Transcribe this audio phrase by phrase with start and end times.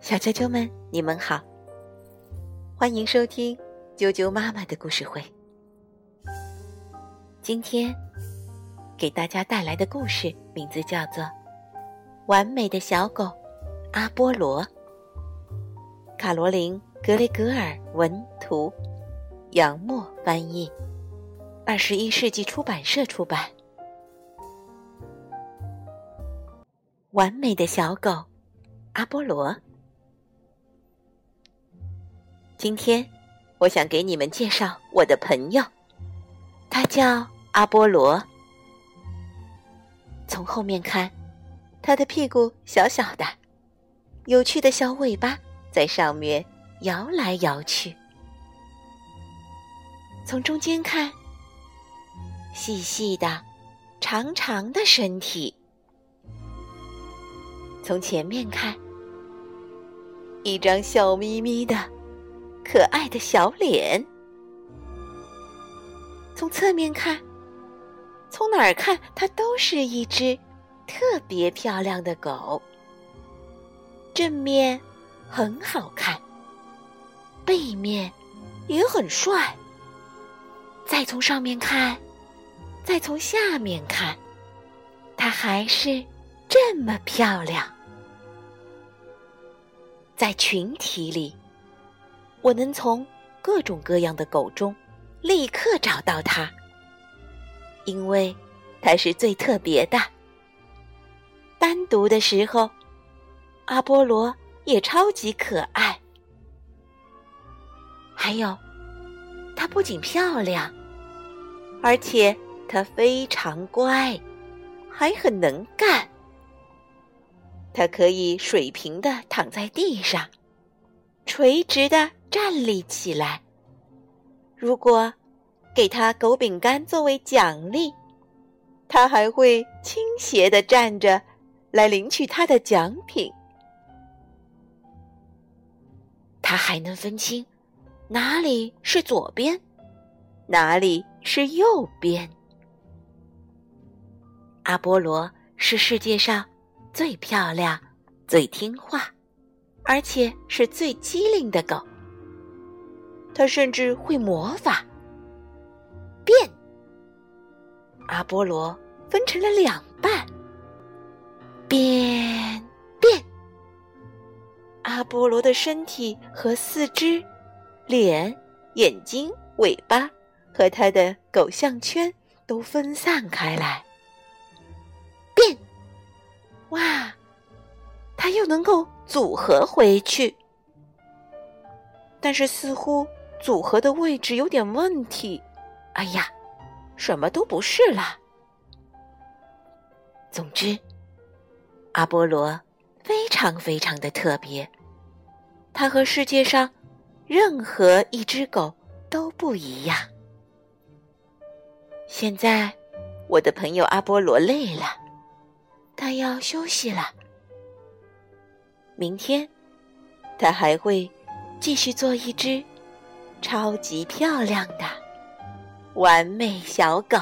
[0.00, 1.38] 小啾啾们，你们好，
[2.74, 3.54] 欢迎收听
[3.94, 5.22] 啾啾妈妈的故事会。
[7.42, 7.94] 今天
[8.96, 11.22] 给大家带来的故事名字叫做
[12.26, 13.30] 《完美的小狗
[13.92, 14.64] 阿波罗》，
[16.16, 18.72] 卡罗琳·格雷格尔文图，
[19.50, 20.72] 杨默翻译，
[21.66, 23.50] 二十一世纪出版社出版。
[27.18, 28.24] 完美的小狗
[28.92, 29.52] 阿波罗。
[32.56, 33.04] 今天，
[33.58, 35.60] 我想给你们介绍我的朋友，
[36.70, 38.22] 他叫阿波罗。
[40.28, 41.10] 从后面看，
[41.82, 43.24] 他的屁股小小的，
[44.26, 45.36] 有趣的小尾巴
[45.72, 46.44] 在上面
[46.82, 47.92] 摇来摇去；
[50.24, 51.10] 从中间看，
[52.54, 53.42] 细细的、
[54.00, 55.52] 长长的身体；
[57.88, 58.76] 从前面看，
[60.42, 61.74] 一张笑眯眯的。
[62.62, 64.04] 可爱的小脸，
[66.34, 67.18] 从侧面看，
[68.28, 70.38] 从哪儿看，它都是一只
[70.86, 72.60] 特别漂亮的狗。
[74.12, 74.78] 正面
[75.26, 76.20] 很好看，
[77.46, 78.12] 背面
[78.66, 79.56] 也很帅。
[80.84, 81.96] 再从上面看，
[82.84, 84.14] 再从下面看，
[85.16, 86.04] 它还是
[86.50, 87.66] 这么漂亮。
[90.18, 91.32] 在群体里。
[92.42, 93.06] 我能从
[93.40, 94.74] 各种各样的狗中
[95.22, 96.50] 立刻找到它，
[97.84, 98.34] 因为
[98.82, 99.96] 它是最特别的。
[101.56, 102.68] 单独的时候，
[103.66, 105.96] 阿波罗也超级可爱。
[108.12, 108.58] 还有，
[109.54, 110.68] 它不仅漂亮，
[111.80, 112.36] 而且
[112.68, 114.20] 它非常乖，
[114.90, 116.07] 还很能干。
[117.78, 120.26] 它可以水平的躺在地上，
[121.26, 122.10] 垂直的。
[122.28, 123.40] 站立起来。
[124.56, 125.10] 如果
[125.74, 127.90] 给他狗饼干作为奖励，
[128.86, 131.22] 他还会倾斜的站着
[131.70, 133.32] 来领取他的奖品。
[136.42, 137.46] 他还能分清
[138.08, 139.58] 哪里是左边，
[140.48, 142.28] 哪里是右边。
[144.64, 146.44] 阿波罗是世界上
[146.98, 147.78] 最漂亮、
[148.26, 149.08] 最听话，
[149.84, 151.80] 而且是最机灵的狗。
[153.32, 154.84] 它甚至会魔法
[156.24, 156.36] 变。
[158.08, 158.76] 阿波罗
[159.08, 160.26] 分成了两半，
[161.68, 162.60] 变
[163.00, 163.24] 变。
[164.82, 167.24] 阿波罗的身体和四肢、
[167.86, 168.36] 脸、
[168.74, 170.10] 眼睛、尾巴
[170.52, 172.12] 和他的狗项圈
[172.44, 173.84] 都分散开来，
[176.70, 177.12] 哇，
[178.16, 180.34] 它又能够组合回去，
[182.20, 183.06] 但是似乎。
[183.40, 185.40] 组合的位置有点问题，
[185.92, 186.28] 哎呀，
[186.96, 188.18] 什么都不是了。
[190.32, 190.76] 总之，
[191.92, 192.60] 阿波罗
[193.04, 194.68] 非常非常的特别，
[195.72, 196.68] 它和世界上
[197.28, 198.74] 任何一只狗
[199.08, 199.96] 都不一样。
[202.08, 202.76] 现在，
[203.28, 204.97] 我的朋友阿波罗累了，
[206.08, 207.02] 他要休息了。
[208.96, 209.46] 明天，
[210.38, 211.10] 他还会
[211.60, 212.64] 继续做一只。
[213.42, 214.84] 超级漂亮的
[215.94, 217.18] 完美小狗，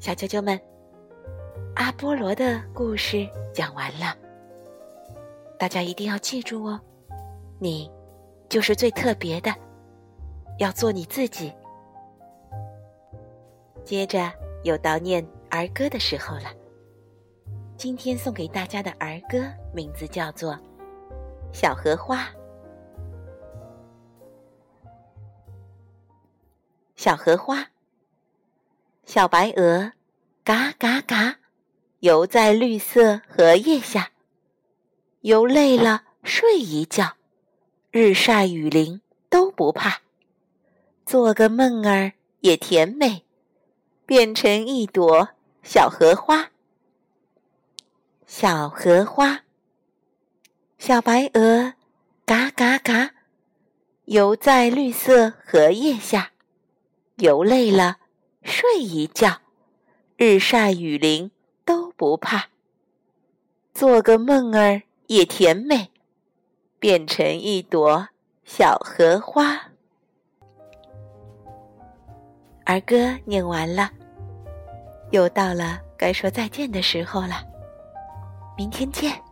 [0.00, 0.60] 小啾啾们，
[1.76, 4.16] 阿波罗的故事讲完了，
[5.56, 6.80] 大家一定要记住哦，
[7.60, 7.88] 你
[8.48, 9.54] 就是最特别的，
[10.58, 11.52] 要做你自己。
[13.84, 16.52] 接着又到念儿歌的时候了。
[17.76, 20.52] 今天送给大家的儿歌名字叫做
[21.52, 22.22] 《小荷花》。
[26.96, 27.66] 小荷花，
[29.04, 29.92] 小白鹅，
[30.42, 31.36] 嘎嘎嘎，
[31.98, 34.10] 游在绿色荷叶下，
[35.20, 37.16] 游累了睡一觉，
[37.90, 39.98] 日晒雨淋都不怕，
[41.04, 43.23] 做个梦儿也甜美，
[44.06, 45.30] 变成一朵
[45.62, 46.50] 小荷花。
[48.26, 49.44] 小荷花，
[50.78, 51.74] 小白鹅，
[52.24, 53.12] 嘎嘎嘎，
[54.06, 56.32] 游在绿色荷叶下，
[57.16, 57.98] 游累了
[58.42, 59.40] 睡一觉，
[60.16, 61.30] 日晒雨淋
[61.64, 62.48] 都不怕，
[63.72, 65.90] 做个梦儿也甜美，
[66.78, 68.08] 变成一朵
[68.44, 69.70] 小荷花。
[72.64, 73.90] 儿歌念完了，
[75.10, 77.42] 又到了该说再见的时候了。
[78.56, 79.23] 明天见。